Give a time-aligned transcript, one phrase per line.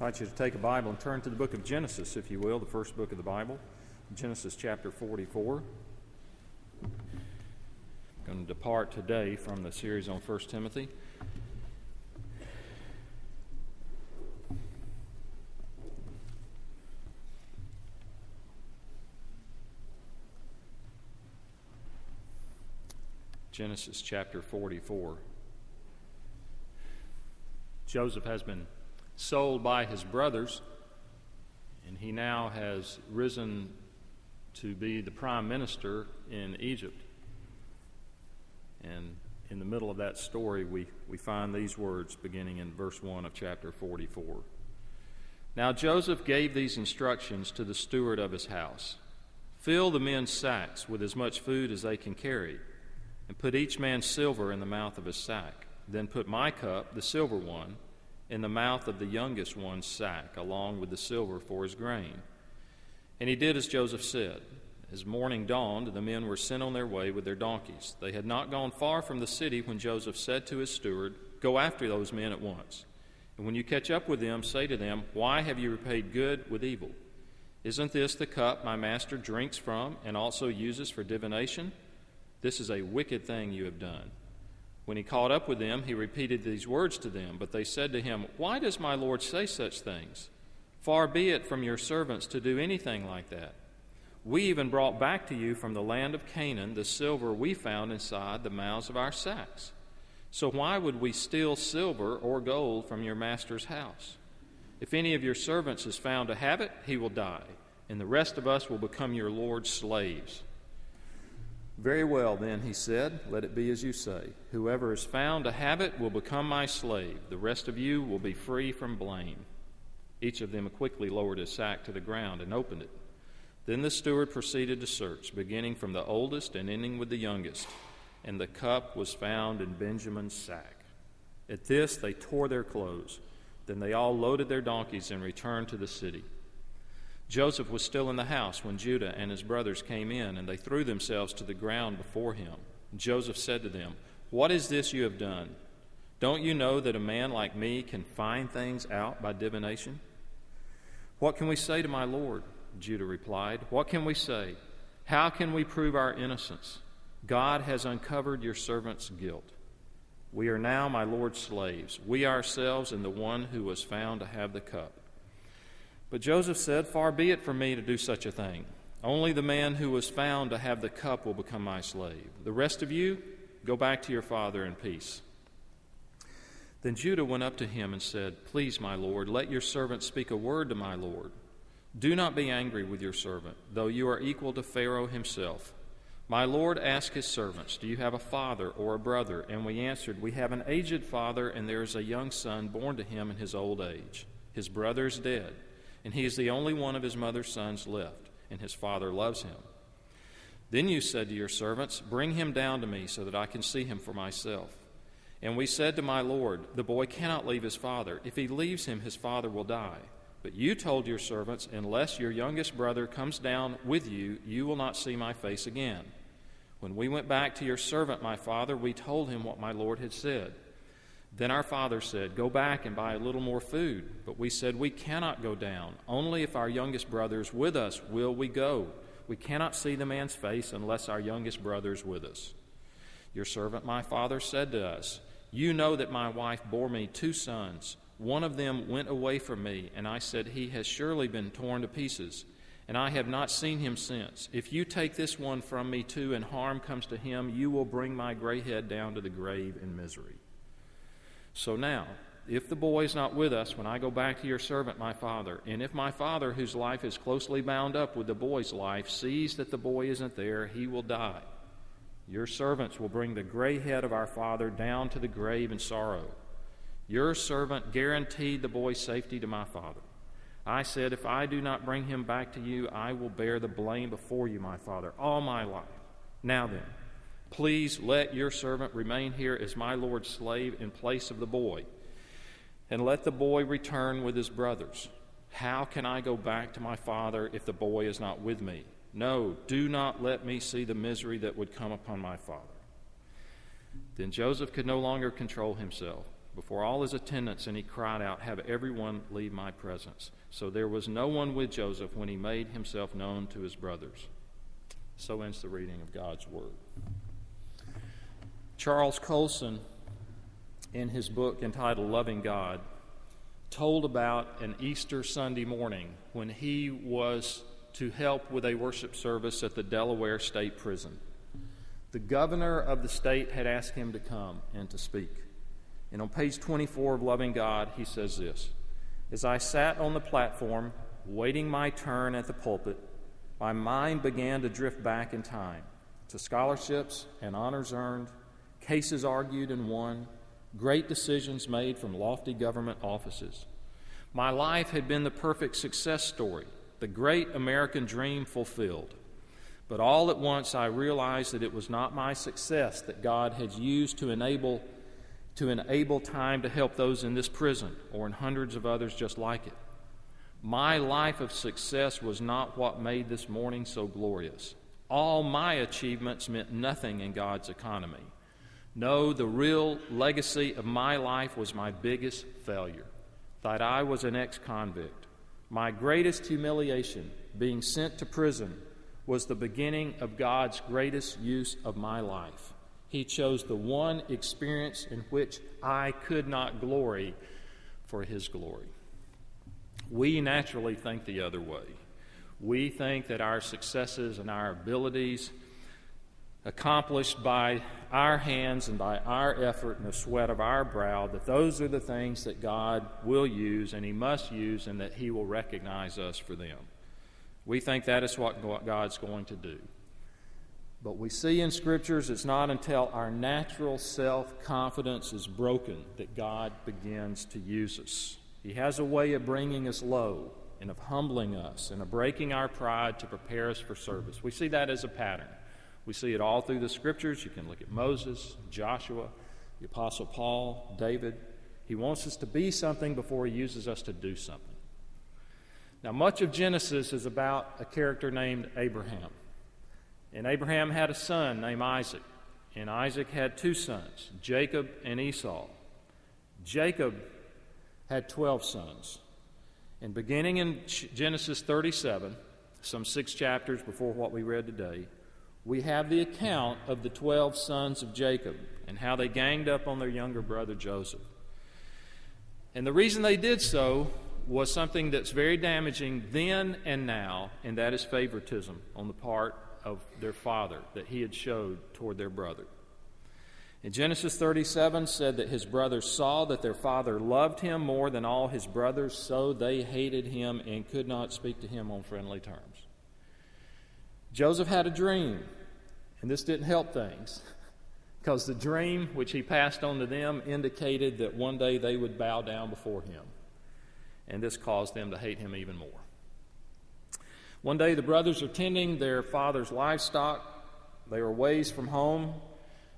[0.00, 2.30] I invite you to take a Bible and turn to the book of Genesis, if
[2.30, 3.58] you will, the first book of the Bible,
[4.14, 5.60] Genesis chapter 44.
[6.84, 6.90] I'm
[8.24, 10.88] going to depart today from the series on 1 Timothy.
[23.50, 25.18] Genesis chapter 44.
[27.88, 28.68] Joseph has been
[29.18, 30.62] sold by his brothers,
[31.86, 33.68] and he now has risen
[34.54, 37.02] to be the prime minister in Egypt.
[38.82, 39.16] And
[39.50, 43.24] in the middle of that story, we, we find these words beginning in verse 1
[43.24, 44.36] of chapter 44.
[45.56, 48.96] Now Joseph gave these instructions to the steward of his house
[49.58, 52.60] Fill the men's sacks with as much food as they can carry
[53.26, 55.66] and put each man's silver in the mouth of his sack.
[55.88, 57.76] Then put my cup, the silver one,
[58.30, 62.22] in the mouth of the youngest one's sack, along with the silver for his grain.
[63.20, 64.40] And he did as Joseph said.
[64.90, 67.94] As morning dawned, the men were sent on their way with their donkeys.
[68.00, 71.58] They had not gone far from the city when Joseph said to his steward, Go
[71.58, 72.84] after those men at once.
[73.36, 76.50] And when you catch up with them, say to them, Why have you repaid good
[76.50, 76.90] with evil?
[77.64, 81.72] Isn't this the cup my master drinks from and also uses for divination?
[82.40, 84.10] This is a wicked thing you have done.
[84.88, 87.92] When he caught up with them, he repeated these words to them, but they said
[87.92, 90.30] to him, Why does my Lord say such things?
[90.80, 93.52] Far be it from your servants to do anything like that.
[94.24, 97.92] We even brought back to you from the land of Canaan the silver we found
[97.92, 99.72] inside the mouths of our sacks.
[100.30, 104.16] So why would we steal silver or gold from your master's house?
[104.80, 107.44] If any of your servants is found to have it, he will die,
[107.90, 110.42] and the rest of us will become your Lord's slaves.
[111.78, 114.30] Very well, then, he said, let it be as you say.
[114.50, 117.18] Whoever is found to have it will become my slave.
[117.30, 119.46] The rest of you will be free from blame.
[120.20, 122.90] Each of them quickly lowered his sack to the ground and opened it.
[123.66, 127.68] Then the steward proceeded to search, beginning from the oldest and ending with the youngest.
[128.24, 130.74] And the cup was found in Benjamin's sack.
[131.48, 133.20] At this, they tore their clothes.
[133.66, 136.24] Then they all loaded their donkeys and returned to the city.
[137.28, 140.56] Joseph was still in the house when Judah and his brothers came in, and they
[140.56, 142.54] threw themselves to the ground before him.
[142.96, 143.94] Joseph said to them,
[144.30, 145.54] What is this you have done?
[146.20, 150.00] Don't you know that a man like me can find things out by divination?
[151.18, 152.42] What can we say to my Lord?
[152.80, 153.60] Judah replied.
[153.70, 154.54] What can we say?
[155.04, 156.78] How can we prove our innocence?
[157.26, 159.50] God has uncovered your servant's guilt.
[160.32, 164.26] We are now my Lord's slaves, we ourselves and the one who was found to
[164.26, 164.92] have the cup.
[166.10, 168.64] But Joseph said, Far be it from me to do such a thing.
[169.04, 172.30] Only the man who was found to have the cup will become my slave.
[172.44, 173.18] The rest of you,
[173.64, 175.20] go back to your father in peace.
[176.82, 180.30] Then Judah went up to him and said, Please, my Lord, let your servant speak
[180.30, 181.30] a word to my Lord.
[181.98, 185.72] Do not be angry with your servant, though you are equal to Pharaoh himself.
[186.28, 189.44] My Lord asked his servants, Do you have a father or a brother?
[189.48, 192.96] And we answered, We have an aged father, and there is a young son born
[192.96, 194.26] to him in his old age.
[194.52, 195.54] His brother is dead
[196.04, 199.42] and he is the only one of his mother's sons left, and his father loves
[199.42, 199.56] him.
[200.70, 203.62] Then you said to your servants, Bring him down to me so that I can
[203.62, 204.70] see him for myself.
[205.40, 208.20] And we said to my Lord, The boy cannot leave his father.
[208.24, 210.00] If he leaves him, his father will die.
[210.42, 214.76] But you told your servants, Unless your youngest brother comes down with you, you will
[214.76, 216.04] not see my face again.
[216.80, 219.98] When we went back to your servant, my father, we told him what my Lord
[219.98, 220.54] had said.
[221.38, 224.26] Then our father said, Go back and buy a little more food.
[224.26, 225.94] But we said, We cannot go down.
[226.08, 228.88] Only if our youngest brother is with us will we go.
[229.28, 232.54] We cannot see the man's face unless our youngest brother is with us.
[233.34, 235.20] Your servant, my father, said to us,
[235.52, 237.96] You know that my wife bore me two sons.
[238.16, 241.82] One of them went away from me, and I said, He has surely been torn
[241.82, 242.46] to pieces,
[242.88, 244.48] and I have not seen him since.
[244.52, 247.84] If you take this one from me too, and harm comes to him, you will
[247.84, 250.37] bring my gray head down to the grave in misery.
[251.58, 252.06] So now,
[252.48, 255.12] if the boy is not with us when I go back to your servant, my
[255.12, 259.10] father, and if my father, whose life is closely bound up with the boy's life,
[259.10, 261.40] sees that the boy isn't there, he will die.
[262.28, 265.80] Your servants will bring the gray head of our father down to the grave in
[265.80, 266.26] sorrow.
[267.08, 270.00] Your servant guaranteed the boy's safety to my father.
[270.64, 273.66] I said, If I do not bring him back to you, I will bear the
[273.66, 275.82] blame before you, my father, all my life.
[276.40, 276.86] Now then,
[277.50, 281.84] Please let your servant remain here as my Lord's slave in place of the boy,
[282.90, 285.08] and let the boy return with his brothers.
[285.50, 288.84] How can I go back to my father if the boy is not with me?
[289.12, 292.62] No, do not let me see the misery that would come upon my father.
[294.16, 296.24] Then Joseph could no longer control himself,
[296.54, 300.30] before all his attendants, and he cried out, Have everyone leave my presence.
[300.50, 304.26] So there was no one with Joseph when he made himself known to his brothers.
[305.16, 306.72] So ends the reading of God's Word.
[308.78, 309.80] Charles Colson,
[310.94, 312.80] in his book entitled Loving God,
[313.70, 317.64] told about an Easter Sunday morning when he was
[317.94, 321.18] to help with a worship service at the Delaware State Prison.
[322.12, 325.34] The governor of the state had asked him to come and to speak.
[326.12, 328.70] And on page 24 of Loving God, he says this
[329.32, 330.92] As I sat on the platform,
[331.26, 332.96] waiting my turn at the pulpit,
[333.58, 335.82] my mind began to drift back in time
[336.28, 338.28] to scholarships and honors earned,
[338.88, 340.26] cases argued and won,
[340.74, 343.66] great decisions made from lofty government offices.
[344.32, 346.64] My life had been the perfect success story,
[346.98, 349.14] the great American dream fulfilled.
[349.88, 353.74] But all at once I realized that it was not my success that God had
[353.74, 354.82] used to enable
[355.56, 359.36] to enable time to help those in this prison or in hundreds of others just
[359.36, 359.76] like it.
[360.62, 364.76] My life of success was not what made this morning so glorious.
[365.10, 368.24] All my achievements meant nothing in God's economy.
[368.98, 373.04] No, the real legacy of my life was my biggest failure
[373.62, 375.26] that I was an ex convict.
[375.70, 378.76] My greatest humiliation, being sent to prison,
[379.24, 382.72] was the beginning of God's greatest use of my life.
[383.08, 387.36] He chose the one experience in which I could not glory
[388.06, 388.88] for His glory.
[390.10, 391.86] We naturally think the other way.
[392.60, 395.52] We think that our successes and our abilities,
[396.68, 397.82] accomplished by
[398.12, 401.88] our hands and by our effort and the sweat of our brow, that those are
[401.88, 406.18] the things that God will use and He must use and that He will recognize
[406.18, 406.78] us for them.
[407.64, 409.78] We think that is what God's going to do.
[411.02, 416.36] But we see in scriptures it's not until our natural self confidence is broken that
[416.36, 418.36] God begins to use us.
[418.62, 420.50] He has a way of bringing us low
[420.80, 424.42] and of humbling us and of breaking our pride to prepare us for service.
[424.42, 425.48] We see that as a pattern.
[426.08, 427.44] We see it all through the scriptures.
[427.44, 429.28] You can look at Moses, Joshua,
[429.78, 431.34] the Apostle Paul, David.
[431.84, 434.74] He wants us to be something before he uses us to do something.
[436.02, 439.28] Now, much of Genesis is about a character named Abraham.
[440.32, 442.22] And Abraham had a son named Isaac.
[442.74, 445.66] And Isaac had two sons, Jacob and Esau.
[446.64, 447.16] Jacob
[448.08, 449.18] had 12 sons.
[450.00, 452.34] And beginning in Genesis 37,
[452.80, 455.06] some six chapters before what we read today,
[455.68, 458.56] we have the account of the 12 sons of Jacob
[458.86, 461.20] and how they ganged up on their younger brother Joseph.
[462.74, 464.10] And the reason they did so
[464.46, 469.56] was something that's very damaging then and now, and that is favoritism on the part
[469.84, 472.64] of their father that he had showed toward their brother.
[473.82, 478.24] In Genesis 37 said that his brothers saw that their father loved him more than
[478.24, 482.40] all his brothers, so they hated him and could not speak to him on friendly
[482.40, 482.86] terms.
[484.32, 485.40] Joseph had a dream,
[486.22, 487.42] and this didn't help things
[488.20, 492.18] because the dream which he passed on to them indicated that one day they would
[492.18, 493.22] bow down before him,
[494.26, 496.00] and this caused them to hate him even more.
[497.62, 500.44] One day, the brothers are tending their father's livestock.
[501.10, 502.34] They are ways from home.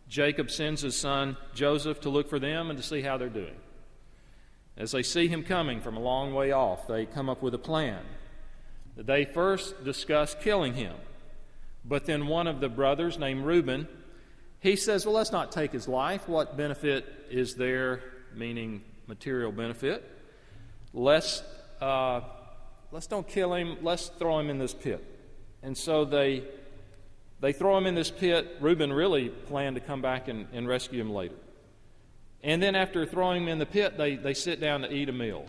[0.09, 3.57] Jacob sends his son Joseph to look for them and to see how they're doing.
[4.77, 7.59] As they see him coming from a long way off, they come up with a
[7.59, 8.03] plan.
[8.97, 10.97] They first discuss killing him.
[11.85, 13.89] But then one of the brothers, named Reuben,
[14.61, 16.29] he says, Well, let's not take his life.
[16.29, 18.03] What benefit is there,
[18.35, 20.05] meaning material benefit?
[20.93, 21.43] Let's
[21.81, 22.21] uh,
[22.93, 25.05] let's don't kill him, let's throw him in this pit.
[25.63, 26.45] And so they,
[27.41, 28.57] they throw him in this pit.
[28.61, 31.35] Reuben really planned to come back and, and rescue him later.
[32.43, 35.13] And then after throwing him in the pit, they, they sit down to eat a
[35.13, 35.47] meal,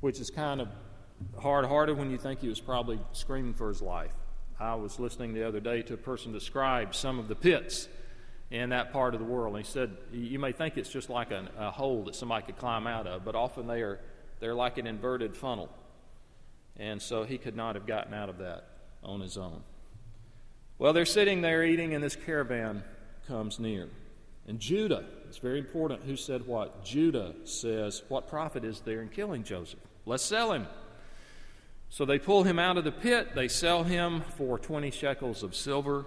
[0.00, 0.68] which is kind of
[1.40, 4.12] hard hearted when you think he was probably screaming for his life.
[4.60, 7.88] I was listening the other day to a person describe some of the pits
[8.50, 9.56] in that part of the world.
[9.56, 12.58] And he said, You may think it's just like a, a hole that somebody could
[12.58, 13.98] climb out of, but often they are,
[14.38, 15.70] they're like an inverted funnel.
[16.76, 18.66] And so he could not have gotten out of that
[19.02, 19.62] on his own.
[20.78, 22.82] Well, they're sitting there eating, and this caravan
[23.26, 23.88] comes near.
[24.46, 26.84] And Judah, it's very important who said what.
[26.84, 29.80] Judah says, What profit is there in killing Joseph?
[30.04, 30.66] Let's sell him.
[31.90, 33.34] So they pull him out of the pit.
[33.34, 36.06] They sell him for 20 shekels of silver.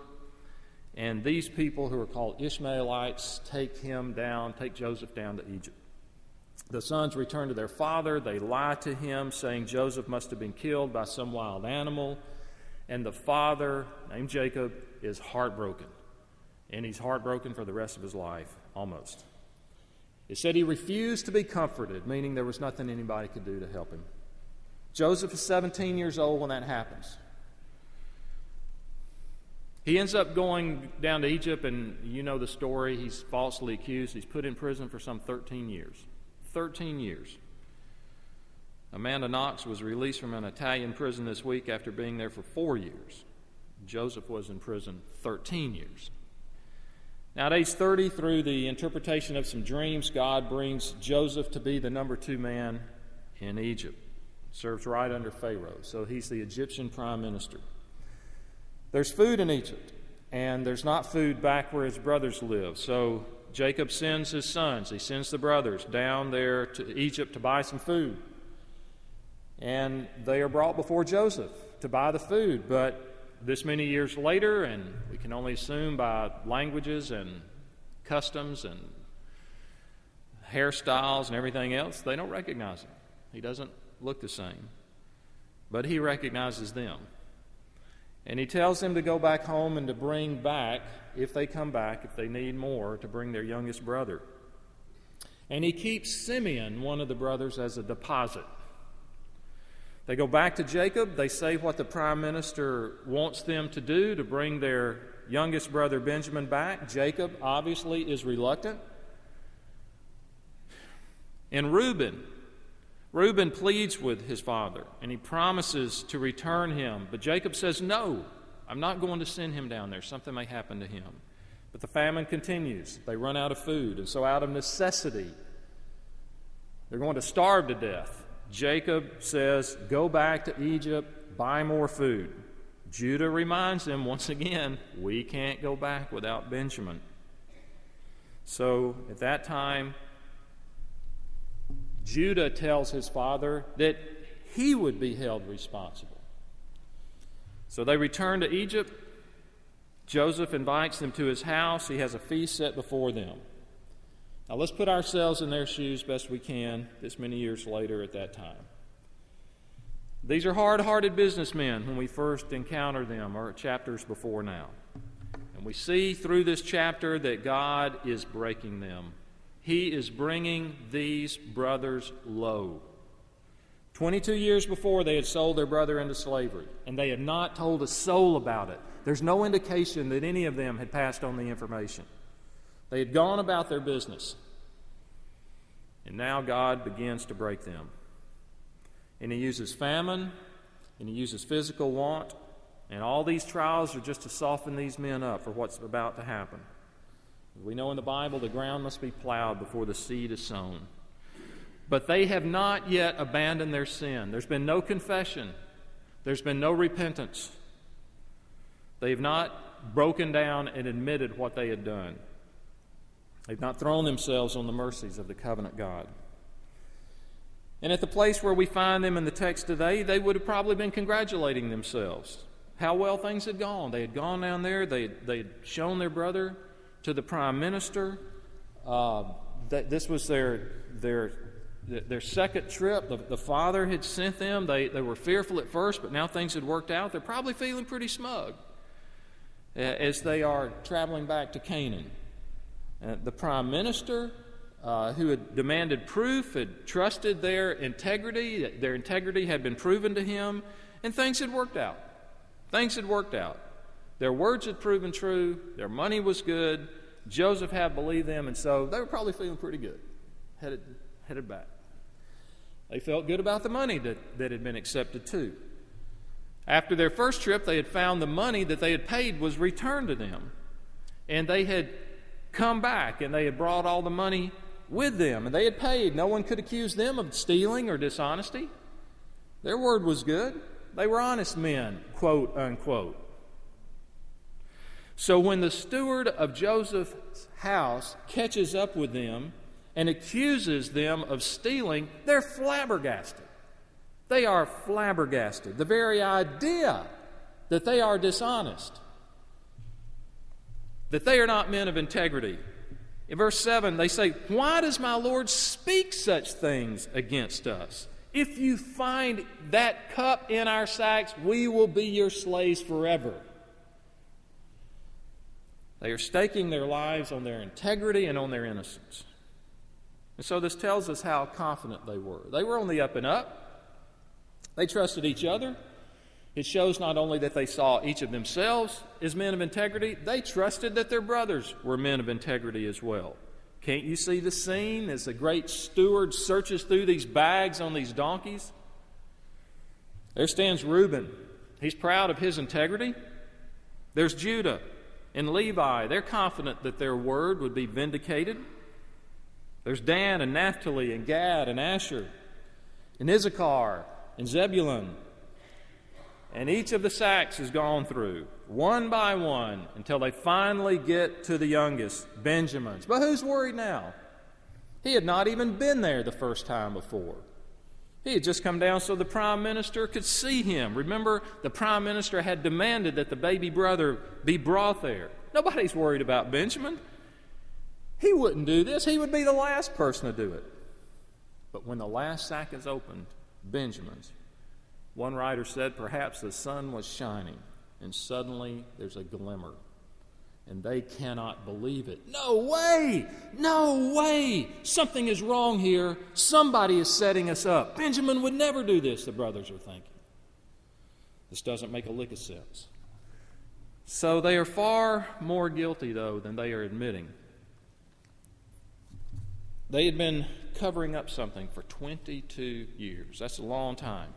[0.95, 5.75] And these people, who are called Ishmaelites, take him down, take Joseph down to Egypt.
[6.69, 8.21] The sons return to their father.
[8.21, 12.17] They lie to him, saying Joseph must have been killed by some wild animal.
[12.87, 15.87] And the father, named Jacob, is heartbroken.
[16.69, 19.25] And he's heartbroken for the rest of his life, almost.
[20.29, 23.67] It said he refused to be comforted, meaning there was nothing anybody could do to
[23.67, 24.03] help him.
[24.93, 27.17] Joseph is 17 years old when that happens.
[29.85, 32.95] He ends up going down to Egypt, and you know the story.
[32.95, 34.13] He's falsely accused.
[34.13, 35.97] He's put in prison for some 13 years.
[36.53, 37.37] 13 years.
[38.93, 42.77] Amanda Knox was released from an Italian prison this week after being there for four
[42.77, 43.25] years.
[43.85, 46.11] Joseph was in prison 13 years.
[47.35, 51.79] Now, at age 30, through the interpretation of some dreams, God brings Joseph to be
[51.79, 52.79] the number two man
[53.39, 54.02] in Egypt.
[54.53, 57.57] Serves right under Pharaoh, so he's the Egyptian prime minister.
[58.91, 59.91] There's food in Egypt,
[60.31, 62.77] and there's not food back where his brothers live.
[62.77, 67.63] So Jacob sends his sons, he sends the brothers down there to Egypt to buy
[67.63, 68.15] some food.
[69.57, 72.69] And they are brought before Joseph to buy the food.
[72.69, 77.41] But this many years later, and we can only assume by languages and
[78.03, 78.79] customs and
[80.51, 82.91] hairstyles and everything else, they don't recognize him.
[83.31, 83.71] He doesn't
[84.03, 84.69] look the same.
[85.71, 86.99] But he recognizes them.
[88.25, 90.81] And he tells them to go back home and to bring back,
[91.17, 94.21] if they come back, if they need more, to bring their youngest brother.
[95.49, 98.45] And he keeps Simeon, one of the brothers, as a deposit.
[100.05, 101.15] They go back to Jacob.
[101.15, 105.99] They say what the prime minister wants them to do to bring their youngest brother
[105.99, 106.89] Benjamin back.
[106.89, 108.79] Jacob obviously is reluctant.
[111.51, 112.23] And Reuben,
[113.13, 117.07] Reuben pleads with his father and he promises to return him.
[117.09, 118.25] But Jacob says, No,
[118.67, 120.01] I'm not going to send him down there.
[120.01, 121.21] Something may happen to him.
[121.71, 122.99] But the famine continues.
[123.05, 123.99] They run out of food.
[123.99, 125.29] And so, out of necessity,
[126.89, 128.23] they're going to starve to death.
[128.51, 132.31] Jacob says, Go back to Egypt, buy more food.
[132.91, 136.99] Judah reminds them once again, We can't go back without Benjamin.
[138.45, 139.95] So at that time,
[142.05, 143.97] Judah tells his father that
[144.53, 146.21] he would be held responsible.
[147.67, 148.91] So they return to Egypt.
[150.05, 151.87] Joseph invites them to his house.
[151.87, 153.37] He has a feast set before them.
[154.49, 158.13] Now, let's put ourselves in their shoes best we can this many years later at
[158.13, 158.57] that time.
[160.23, 164.67] These are hard hearted businessmen when we first encounter them, or chapters before now.
[165.55, 169.13] And we see through this chapter that God is breaking them.
[169.63, 172.81] He is bringing these brothers low.
[173.93, 177.81] 22 years before, they had sold their brother into slavery, and they had not told
[177.81, 178.79] a soul about it.
[179.05, 182.03] There's no indication that any of them had passed on the information.
[182.89, 184.35] They had gone about their business.
[186.05, 187.89] And now God begins to break them.
[189.21, 190.31] And He uses famine,
[190.99, 192.33] and He uses physical want,
[192.89, 196.23] and all these trials are just to soften these men up for what's about to
[196.23, 196.59] happen.
[197.61, 200.87] We know in the Bible the ground must be plowed before the seed is sown.
[201.89, 204.31] But they have not yet abandoned their sin.
[204.31, 205.53] There's been no confession,
[206.23, 207.51] there's been no repentance.
[208.99, 212.15] They have not broken down and admitted what they had done.
[213.47, 216.07] They've not thrown themselves on the mercies of the covenant God.
[217.81, 220.45] And at the place where we find them in the text today, they would have
[220.45, 222.37] probably been congratulating themselves
[222.77, 223.91] how well things had gone.
[223.91, 226.55] They had gone down there, they had shown their brother
[227.03, 228.19] to the prime minister.
[228.85, 229.23] Uh,
[229.69, 231.33] this was their, their,
[231.87, 233.09] their second trip.
[233.09, 234.65] The, the father had sent them.
[234.65, 237.11] They, they were fearful at first, but now things had worked out.
[237.11, 238.55] They're probably feeling pretty smug
[239.75, 242.11] as they are traveling back to Canaan.
[243.05, 244.31] Uh, the prime minister,
[244.83, 248.77] uh, who had demanded proof, had trusted their integrity.
[248.79, 250.63] Their integrity had been proven to him,
[251.03, 251.97] and things had worked out.
[252.71, 253.59] Things had worked out.
[254.23, 255.59] Their words had proven true.
[255.75, 256.87] Their money was good.
[257.27, 259.99] Joseph had believed them, and so they were probably feeling pretty good,
[260.61, 260.79] headed,
[261.27, 261.67] headed back.
[262.89, 265.51] They felt good about the money that, that had been accepted too.
[266.65, 270.07] After their first trip, they had found the money that they had paid was returned
[270.07, 270.53] to them.
[271.27, 271.89] And they had
[272.53, 274.53] come back, and they had brought all the money
[274.87, 276.15] with them, and they had paid.
[276.15, 278.69] No one could accuse them of stealing or dishonesty.
[279.63, 280.61] Their word was good.
[280.95, 283.19] They were honest men, quote unquote.
[285.15, 289.53] So when the steward of Joseph's house catches up with them
[289.95, 293.45] and accuses them of stealing, they're flabbergasted.
[294.27, 295.77] They are flabbergasted.
[295.77, 297.05] The very idea
[297.69, 298.99] that they are dishonest
[301.13, 302.57] that they are not men of integrity.
[303.29, 308.07] In verse 7, they say, Why does my Lord speak such things against us?
[308.33, 313.35] If you find that cup in our sacks, we will be your slaves forever.
[316.03, 319.23] They are staking their lives on their integrity and on their innocence.
[320.35, 322.41] And so this tells us how confident they were.
[322.51, 323.95] They were on the up and up,
[324.75, 325.77] they trusted each other.
[326.55, 330.41] It shows not only that they saw each of themselves as men of integrity, they
[330.41, 333.35] trusted that their brothers were men of integrity as well.
[333.81, 338.11] Can't you see the scene as the great steward searches through these bags on these
[338.11, 338.71] donkeys?
[340.35, 341.31] There stands Reuben.
[341.81, 343.15] He's proud of his integrity.
[344.13, 344.79] There's Judah
[345.33, 346.07] and Levi.
[346.07, 348.57] They're confident that their word would be vindicated.
[349.83, 352.27] There's Dan and Naphtali and Gad and Asher
[353.19, 354.05] and Issachar
[354.37, 355.15] and Zebulun.
[356.53, 361.45] And each of the sacks is gone through, one by one, until they finally get
[361.45, 363.07] to the youngest, Benjamin's.
[363.07, 364.13] But who's worried now?
[365.03, 367.35] He had not even been there the first time before.
[368.23, 370.95] He had just come down so the prime minister could see him.
[370.95, 375.29] Remember, the prime minister had demanded that the baby brother be brought there.
[375.53, 376.99] Nobody's worried about Benjamin.
[378.19, 380.63] He wouldn't do this, he would be the last person to do it.
[381.73, 383.25] But when the last sack is opened,
[383.65, 384.31] Benjamin's,
[385.15, 387.57] one writer said perhaps the sun was shining,
[387.99, 389.73] and suddenly there's a glimmer.
[390.69, 392.21] And they cannot believe it.
[392.27, 393.25] No way!
[393.57, 394.69] No way!
[394.83, 396.17] Something is wrong here.
[396.33, 397.97] Somebody is setting us up.
[397.97, 400.09] Benjamin would never do this, the brothers are thinking.
[401.49, 402.87] This doesn't make a lick of sense.
[404.05, 407.27] So they are far more guilty, though, than they are admitting.
[409.89, 413.39] They had been covering up something for 22 years.
[413.39, 414.33] That's a long time.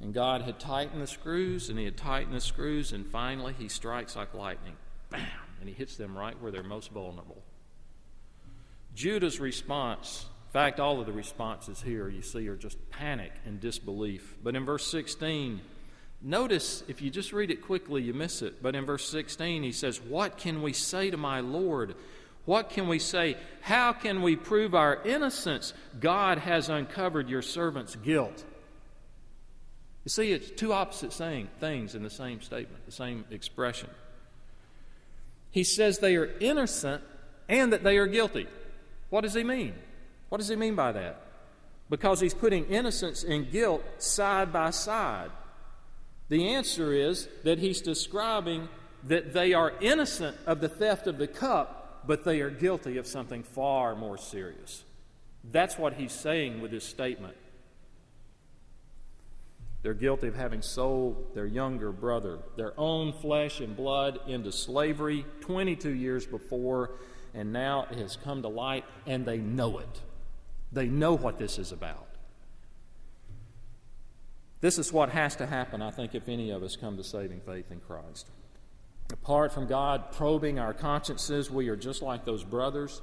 [0.00, 3.68] And God had tightened the screws, and He had tightened the screws, and finally He
[3.68, 4.76] strikes like lightning.
[5.12, 5.20] Bam!
[5.60, 7.40] And He hits them right where they're most vulnerable.
[8.96, 13.60] Judah's response, in fact, all of the responses here you see are just panic and
[13.60, 14.36] disbelief.
[14.42, 15.60] But in verse 16,
[16.20, 18.60] notice if you just read it quickly, you miss it.
[18.60, 21.94] But in verse 16, he says, What can we say to my Lord?
[22.44, 23.36] What can we say?
[23.60, 25.74] How can we prove our innocence?
[26.00, 28.44] God has uncovered your servant's guilt.
[30.04, 33.88] You see, it's two opposite saying, things in the same statement, the same expression.
[35.52, 37.04] He says they are innocent
[37.48, 38.48] and that they are guilty.
[39.10, 39.74] What does he mean?
[40.30, 41.20] What does he mean by that?
[41.90, 45.30] Because he's putting innocence and guilt side by side.
[46.30, 48.68] The answer is that he's describing
[49.04, 53.06] that they are innocent of the theft of the cup, but they are guilty of
[53.06, 54.84] something far more serious.
[55.44, 57.36] That's what he's saying with his statement.
[59.82, 65.26] They're guilty of having sold their younger brother, their own flesh and blood, into slavery
[65.40, 66.92] 22 years before,
[67.34, 70.00] and now it has come to light, and they know it.
[70.70, 72.06] They know what this is about.
[74.60, 77.40] This is what has to happen, I think, if any of us come to saving
[77.40, 78.28] faith in Christ.
[79.12, 83.02] Apart from God probing our consciences, we are just like those brothers.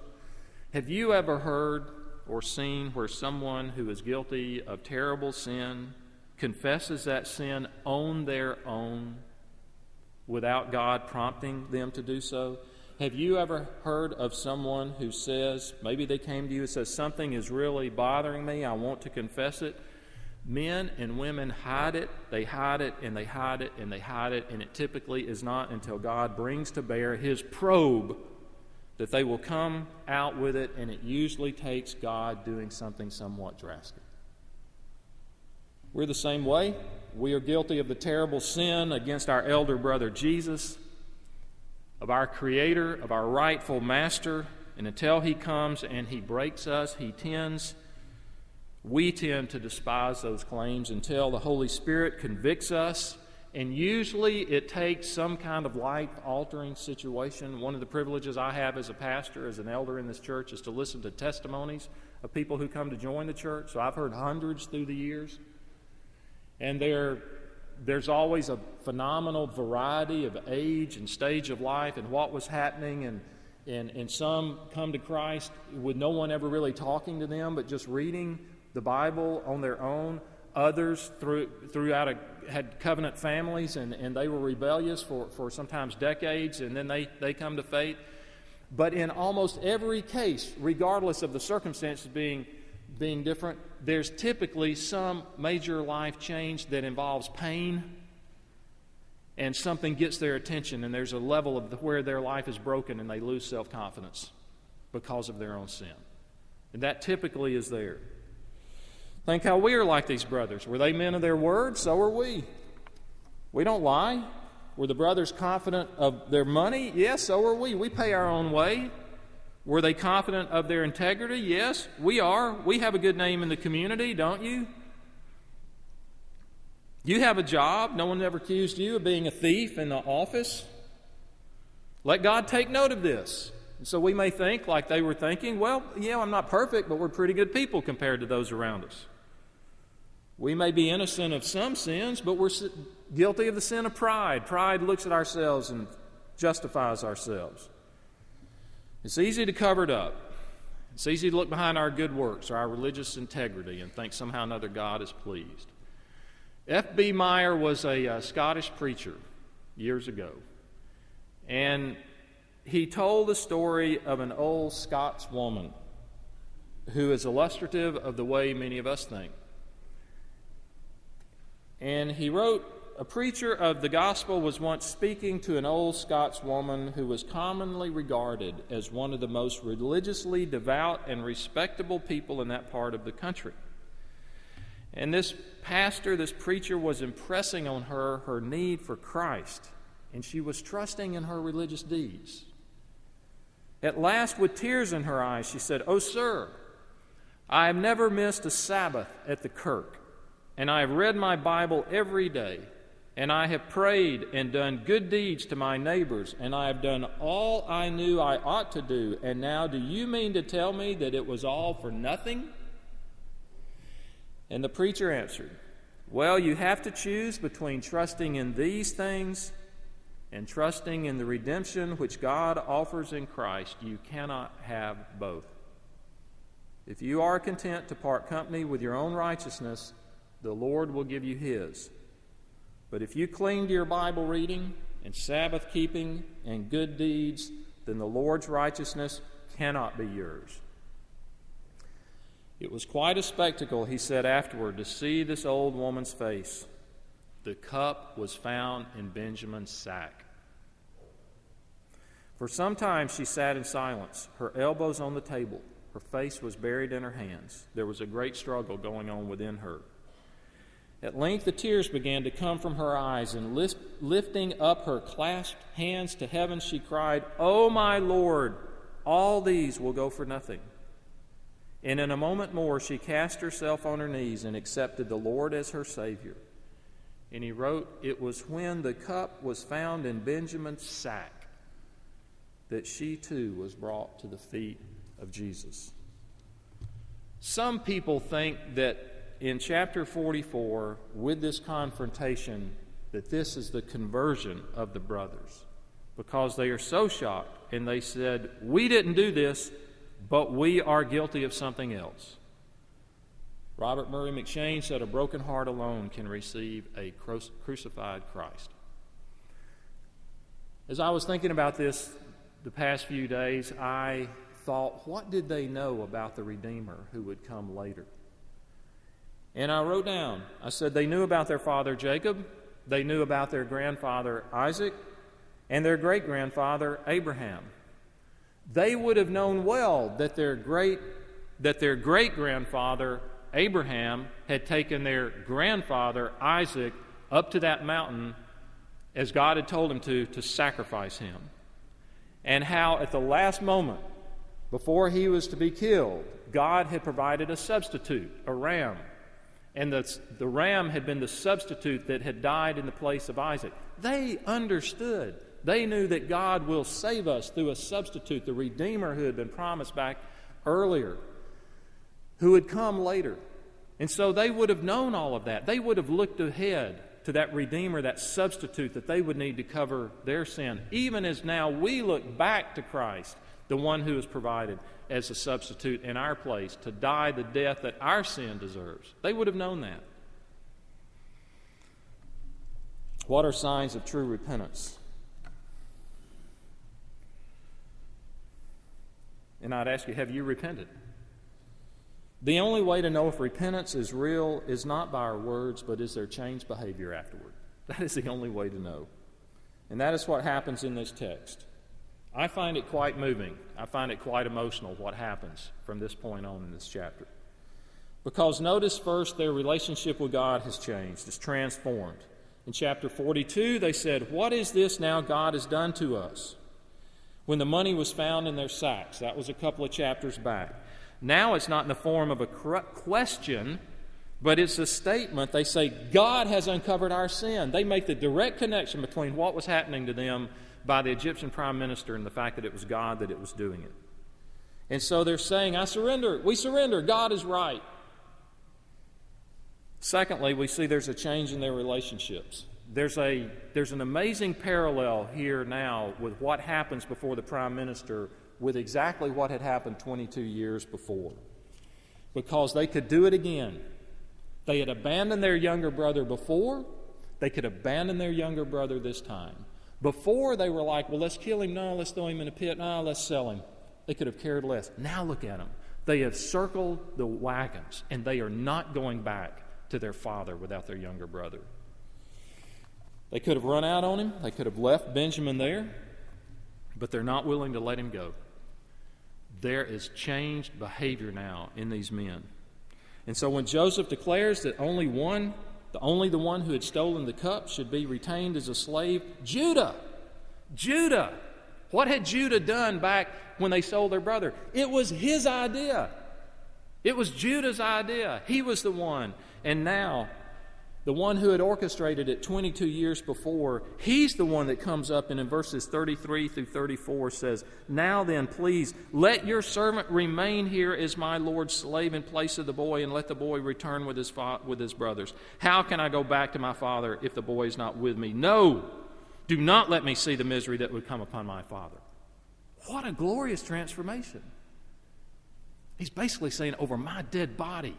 [0.74, 1.90] Have you ever heard
[2.30, 5.94] or seen where someone who is guilty of terrible sin
[6.40, 9.18] confesses that sin on their own
[10.26, 12.60] without God prompting them to do so?
[13.00, 16.94] Have you ever heard of someone who says, maybe they came to you and says,
[16.94, 19.80] something is really bothering me, I want to confess it?
[20.46, 24.34] Men and women hide it, they hide it, and they hide it, and they hide
[24.34, 28.18] it, and it typically is not until God brings to bear his probe
[28.98, 33.58] that they will come out with it, and it usually takes God doing something somewhat
[33.58, 34.04] drastic.
[35.92, 36.76] We're the same way.
[37.16, 40.78] We are guilty of the terrible sin against our elder brother Jesus,
[42.00, 44.46] of our Creator, of our rightful Master,
[44.78, 47.74] and until He comes and He breaks us, He tends,
[48.84, 53.18] we tend to despise those claims until the Holy Spirit convicts us.
[53.56, 57.60] And usually it takes some kind of life altering situation.
[57.60, 60.54] One of the privileges I have as a pastor, as an elder in this church,
[60.54, 61.90] is to listen to testimonies
[62.22, 63.72] of people who come to join the church.
[63.74, 65.40] So I've heard hundreds through the years.
[66.60, 67.20] And there,
[67.86, 73.06] there's always a phenomenal variety of age and stage of life and what was happening.
[73.06, 73.22] And,
[73.68, 77.68] and, and some come to Christ with no one ever really talking to them, but
[77.68, 78.40] just reading
[78.74, 80.22] the Bible on their own.
[80.56, 82.18] Others through, throughout a,
[82.50, 87.08] had covenant families and, and they were rebellious for, for sometimes decades, and then they,
[87.20, 87.98] they come to faith.
[88.76, 92.46] But in almost every case, regardless of the circumstances being
[93.00, 97.96] being different, there's typically some major life change that involves pain
[99.38, 103.00] and something gets their attention and there's a level of where their life is broken
[103.00, 104.32] and they lose self-confidence
[104.92, 105.88] because of their own sin.
[106.74, 107.98] And that typically is there.
[109.26, 110.68] Think how we are like these brothers.
[110.68, 111.78] Were they men of their word?
[111.78, 112.44] So are we.
[113.52, 114.24] We don't lie.
[114.76, 116.92] Were the brothers confident of their money?
[116.94, 117.76] Yes, so are we.
[117.76, 118.92] We pay our own way.
[119.70, 121.38] Were they confident of their integrity?
[121.38, 122.54] Yes, we are.
[122.54, 124.66] We have a good name in the community, don't you?
[127.04, 127.96] You have a job.
[127.96, 130.66] No one ever accused you of being a thief in the office.
[132.04, 133.52] Let God take note of this.
[133.78, 136.96] And so we may think, like they were thinking, well, yeah, I'm not perfect, but
[136.96, 139.06] we're pretty good people compared to those around us.
[140.40, 142.50] We may be innocent of some sins, but we're
[143.16, 144.48] guilty of the sin of pride.
[144.48, 145.86] Pride looks at ourselves and
[146.38, 147.70] justifies ourselves.
[149.04, 150.16] It's easy to cover it up.
[150.94, 154.44] It's easy to look behind our good works or our religious integrity and think somehow
[154.44, 155.68] another God is pleased.
[156.68, 157.14] F.B.
[157.14, 159.16] Meyer was a uh, Scottish preacher
[159.78, 160.32] years ago.
[161.48, 161.96] And
[162.66, 165.74] he told the story of an old Scots woman
[166.90, 169.32] who is illustrative of the way many of us think.
[171.80, 172.66] And he wrote
[173.00, 177.24] A preacher of the gospel was once speaking to an old Scots woman who was
[177.24, 182.94] commonly regarded as one of the most religiously devout and respectable people in that part
[182.94, 183.54] of the country.
[184.94, 185.34] And this
[185.64, 189.70] pastor, this preacher, was impressing on her her need for Christ,
[190.14, 192.44] and she was trusting in her religious deeds.
[193.82, 196.50] At last, with tears in her eyes, she said, Oh, sir,
[197.50, 200.02] I have never missed a Sabbath at the kirk,
[200.58, 202.60] and I have read my Bible every day,
[203.20, 207.04] and I have prayed and done good deeds to my neighbors, and I have done
[207.20, 210.96] all I knew I ought to do, and now do you mean to tell me
[210.96, 212.48] that it was all for nothing?
[214.50, 215.52] And the preacher answered,
[216.08, 219.52] Well, you have to choose between trusting in these things
[220.32, 223.76] and trusting in the redemption which God offers in Christ.
[223.82, 225.46] You cannot have both.
[226.88, 229.92] If you are content to part company with your own righteousness,
[230.42, 231.90] the Lord will give you His.
[232.92, 234.74] But if you cling to your Bible reading
[235.06, 237.52] and Sabbath keeping and good deeds,
[237.86, 239.22] then the Lord's righteousness
[239.58, 240.60] cannot be yours.
[242.60, 246.66] It was quite a spectacle, he said afterward, to see this old woman's face.
[247.44, 250.26] The cup was found in Benjamin's sack.
[252.38, 255.62] For some time she sat in silence, her elbows on the table.
[255.94, 257.66] Her face was buried in her hands.
[257.76, 259.80] There was a great struggle going on within her.
[261.02, 265.00] At length, the tears began to come from her eyes, and lift, lifting up her
[265.00, 268.58] clasped hands to heaven, she cried, Oh, my Lord,
[269.06, 270.60] all these will go for nothing.
[271.84, 275.54] And in a moment more, she cast herself on her knees and accepted the Lord
[275.54, 276.36] as her Savior.
[277.32, 281.48] And he wrote, It was when the cup was found in Benjamin's sack
[282.70, 284.80] that she too was brought to the feet
[285.22, 285.92] of Jesus.
[287.40, 292.76] Some people think that in chapter 44, with this confrontation,
[293.12, 295.66] that this is the conversion of the brothers
[296.18, 299.72] because they are so shocked and they said, We didn't do this,
[300.30, 302.36] but we are guilty of something else.
[303.78, 307.12] Robert Murray M'Cheyne said, A broken heart alone can receive a
[307.64, 308.70] crucified Christ.
[310.90, 312.12] As I was thinking about this
[312.66, 314.28] the past few days, I
[314.66, 318.06] thought, what did they know about the Redeemer who would come later?
[319.56, 322.46] And I wrote down, I said, they knew about their father Jacob,
[322.88, 324.94] they knew about their grandfather Isaac,
[325.70, 327.64] and their great grandfather Abraham
[328.72, 331.00] they would have known well that their great
[331.60, 333.20] that their great grandfather
[333.54, 336.94] Abraham had taken their grandfather Isaac
[337.32, 338.36] up to that mountain
[339.16, 341.50] as God had told him to to sacrifice him.
[342.46, 344.00] And how at the last moment
[344.72, 348.98] before he was to be killed, God had provided a substitute, a ram.
[349.76, 353.38] And the, the ram had been the substitute that had died in the place of
[353.38, 353.74] Isaac.
[354.02, 359.24] They understood they knew that God will save us through a substitute, the Redeemer who
[359.24, 360.18] had been promised back
[360.66, 361.18] earlier,
[362.38, 363.38] who would come later.
[364.00, 365.66] And so they would have known all of that.
[365.66, 369.64] They would have looked ahead to that Redeemer, that substitute that they would need to
[369.64, 373.36] cover their sin, even as now we look back to Christ,
[373.68, 374.80] the one who is provided
[375.10, 379.14] as a substitute in our place to die the death that our sin deserves.
[379.22, 380.02] They would have known that.
[383.28, 384.98] What are signs of true repentance?
[389.62, 390.88] And I'd ask you, have you repented?
[392.42, 396.00] The only way to know if repentance is real is not by our words, but
[396.00, 397.54] is their changed behavior afterward.
[397.88, 399.08] That is the only way to know.
[399.90, 401.66] And that is what happens in this text.
[402.36, 403.58] I find it quite moving.
[403.76, 407.28] I find it quite emotional what happens from this point on in this chapter.
[408.24, 412.20] Because notice first, their relationship with God has changed, it's transformed.
[412.68, 416.56] In chapter 42, they said, What is this now God has done to us?
[417.50, 419.18] when the money was found in their sacks.
[419.18, 420.76] That was a couple of chapters back.
[421.22, 423.80] Now it's not in the form of a question,
[424.42, 425.52] but it's a statement.
[425.52, 427.72] They say, God has uncovered our sin.
[427.72, 430.50] They make the direct connection between what was happening to them
[430.86, 433.52] by the Egyptian prime minister and the fact that it was God that it was
[433.52, 433.92] doing it.
[434.90, 436.42] And so they're saying, I surrender.
[436.44, 437.02] We surrender.
[437.02, 437.84] God is right.
[440.00, 442.66] Secondly, we see there's a change in their relationships.
[442.92, 448.30] There's, a, there's an amazing parallel here now with what happens before the prime minister
[448.60, 451.34] with exactly what had happened 22 years before.
[452.34, 453.82] Because they could do it again.
[454.66, 456.86] They had abandoned their younger brother before,
[457.40, 459.66] they could abandon their younger brother this time.
[460.02, 461.74] Before, they were like, well, let's kill him.
[461.74, 462.78] No, let's throw him in a pit.
[462.78, 463.62] No, let's sell him.
[464.06, 464.92] They could have cared less.
[464.98, 465.70] Now look at them.
[466.06, 470.88] They have circled the wagons, and they are not going back to their father without
[470.88, 471.60] their younger brother.
[473.32, 475.94] They could have run out on him, they could have left Benjamin there,
[476.96, 478.34] but they're not willing to let him go.
[479.62, 482.44] There is changed behavior now in these men.
[483.28, 485.54] And so when Joseph declares that only one,
[485.92, 489.22] the only the one who had stolen the cup should be retained as a slave,
[489.44, 489.96] Judah,
[490.76, 491.34] Judah,
[491.92, 494.54] what had Judah done back when they sold their brother?
[494.74, 496.10] It was his idea.
[497.04, 498.42] It was Judah's idea.
[498.48, 499.34] He was the one.
[499.64, 500.30] And now,
[501.06, 505.32] the one who had orchestrated it 22 years before, he's the one that comes up
[505.32, 510.94] and in verses 33 through 34 says, Now then, please, let your servant remain here
[510.94, 514.18] as my Lord's slave in place of the boy, and let the boy return with
[514.18, 515.34] his, fa- with his brothers.
[515.60, 518.34] How can I go back to my father if the boy is not with me?
[518.34, 518.84] No,
[519.48, 521.98] do not let me see the misery that would come upon my father.
[522.88, 524.44] What a glorious transformation.
[525.96, 527.98] He's basically saying, Over my dead body,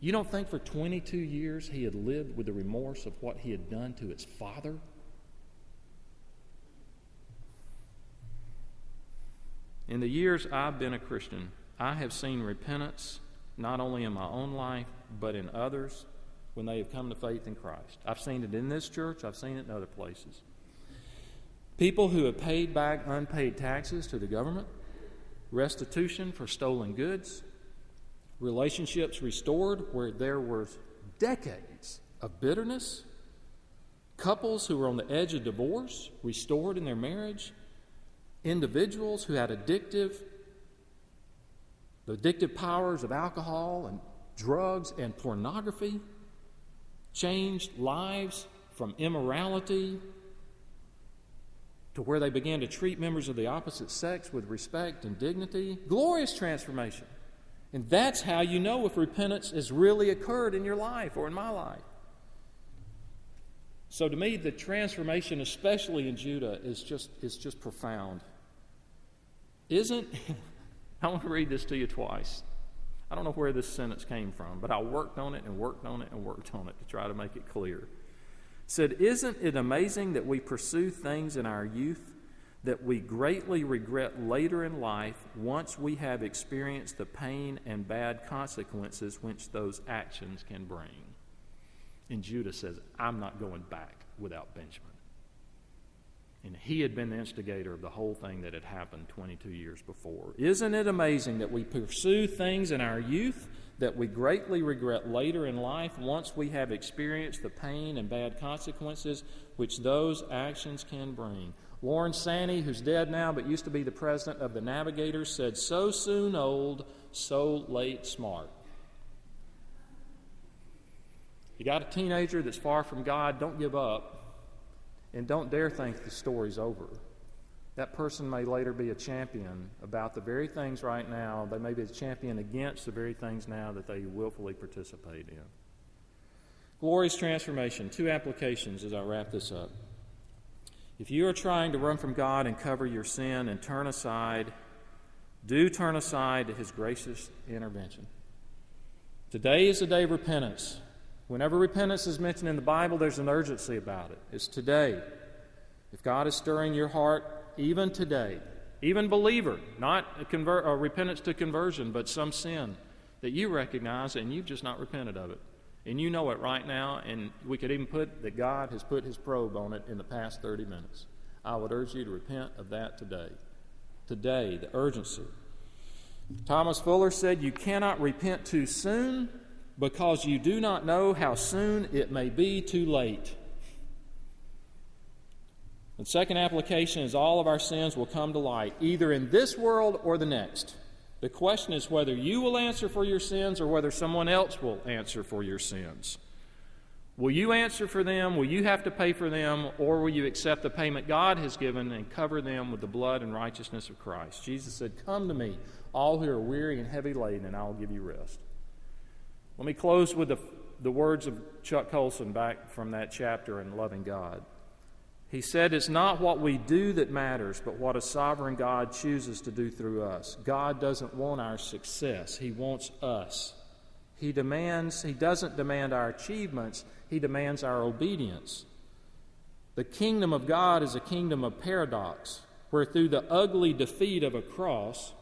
[0.00, 3.50] you don't think for 22 years he had lived with the remorse of what he
[3.50, 4.76] had done to his father?
[9.88, 13.20] In the years I've been a Christian, I have seen repentance
[13.56, 14.86] not only in my own life,
[15.18, 16.04] but in others
[16.54, 17.98] when they have come to faith in Christ.
[18.06, 20.42] I've seen it in this church, I've seen it in other places.
[21.78, 24.66] People who have paid back unpaid taxes to the government,
[25.52, 27.42] restitution for stolen goods,
[28.40, 30.68] relationships restored where there were
[31.18, 33.04] decades of bitterness,
[34.16, 37.52] couples who were on the edge of divorce restored in their marriage,
[38.44, 40.14] individuals who had addictive
[42.06, 43.98] the addictive powers of alcohol and
[44.36, 46.00] drugs and pornography
[47.12, 49.98] changed lives from immorality
[51.94, 55.78] to where they began to treat members of the opposite sex with respect and dignity.
[55.88, 57.06] Glorious transformation.
[57.72, 61.34] And that's how you know if repentance has really occurred in your life or in
[61.34, 61.82] my life.
[63.88, 68.20] So to me, the transformation, especially in Judah, is just, is just profound.
[69.68, 70.08] Isn't,
[71.02, 72.42] I want to read this to you twice.
[73.10, 75.86] I don't know where this sentence came from, but I worked on it and worked
[75.86, 77.78] on it and worked on it to try to make it clear.
[77.78, 77.88] It
[78.66, 82.15] said, Isn't it amazing that we pursue things in our youth
[82.66, 88.26] that we greatly regret later in life once we have experienced the pain and bad
[88.26, 91.14] consequences which those actions can bring.
[92.10, 94.90] And Judah says, I'm not going back without Benjamin.
[96.44, 99.80] And he had been the instigator of the whole thing that had happened 22 years
[99.82, 100.34] before.
[100.36, 103.48] Isn't it amazing that we pursue things in our youth
[103.78, 108.40] that we greatly regret later in life once we have experienced the pain and bad
[108.40, 109.22] consequences
[109.56, 111.52] which those actions can bring?
[111.86, 115.56] Lorne Sanny, who's dead now but used to be the president of the Navigators, said,
[115.56, 118.50] So soon old, so late smart.
[121.58, 124.14] You got a teenager that's far from God, don't give up.
[125.14, 126.88] And don't dare think the story's over.
[127.76, 131.46] That person may later be a champion about the very things right now.
[131.48, 135.44] They may be a champion against the very things now that they willfully participate in.
[136.80, 137.90] Glorious transformation.
[137.90, 139.70] Two applications as I wrap this up.
[140.98, 144.52] If you are trying to run from God and cover your sin and turn aside,
[145.44, 148.06] do turn aside to His gracious intervention.
[149.30, 150.78] Today is the day of repentance.
[151.28, 154.18] Whenever repentance is mentioned in the Bible, there's an urgency about it.
[154.32, 155.00] It's today.
[155.92, 157.24] If God is stirring your heart,
[157.58, 158.38] even today,
[158.80, 162.76] even believer, not a, conver- a repentance to conversion, but some sin
[163.20, 165.40] that you recognize and you've just not repented of it
[165.86, 169.04] and you know it right now, and we could even put that God has put
[169.04, 171.06] his probe on it in the past 30 minutes.
[171.44, 173.28] I would urge you to repent of that today.
[174.08, 175.22] Today, the urgency.
[176.44, 179.28] Thomas Fuller said, You cannot repent too soon
[179.78, 183.34] because you do not know how soon it may be too late.
[185.98, 189.56] The second application is all of our sins will come to light, either in this
[189.56, 190.74] world or the next.
[191.20, 194.80] The question is whether you will answer for your sins or whether someone else will
[194.86, 196.18] answer for your sins.
[197.16, 198.36] Will you answer for them?
[198.36, 199.70] Will you have to pay for them?
[199.78, 203.22] Or will you accept the payment God has given and cover them with the blood
[203.22, 204.44] and righteousness of Christ?
[204.44, 205.58] Jesus said, Come to me,
[205.94, 208.38] all who are weary and heavy laden, and I will give you rest.
[209.56, 210.38] Let me close with the,
[210.82, 214.42] the words of Chuck Colson back from that chapter in Loving God.
[215.28, 219.40] He said, It's not what we do that matters, but what a sovereign God chooses
[219.42, 220.36] to do through us.
[220.44, 223.54] God doesn't want our success, He wants us.
[224.14, 228.64] He demands, He doesn't demand our achievements, He demands our obedience.
[229.74, 234.34] The kingdom of God is a kingdom of paradox, where through the ugly defeat of
[234.34, 235.12] a cross,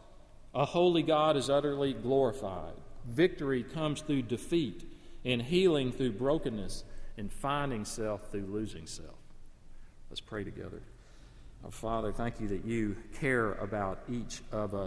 [0.55, 2.75] a holy God is utterly glorified.
[3.07, 4.89] Victory comes through defeat,
[5.25, 6.85] and healing through brokenness,
[7.17, 9.24] and finding self through losing self.
[10.15, 10.81] Let's pray together.
[11.71, 14.83] Father, thank you that you care about each of us.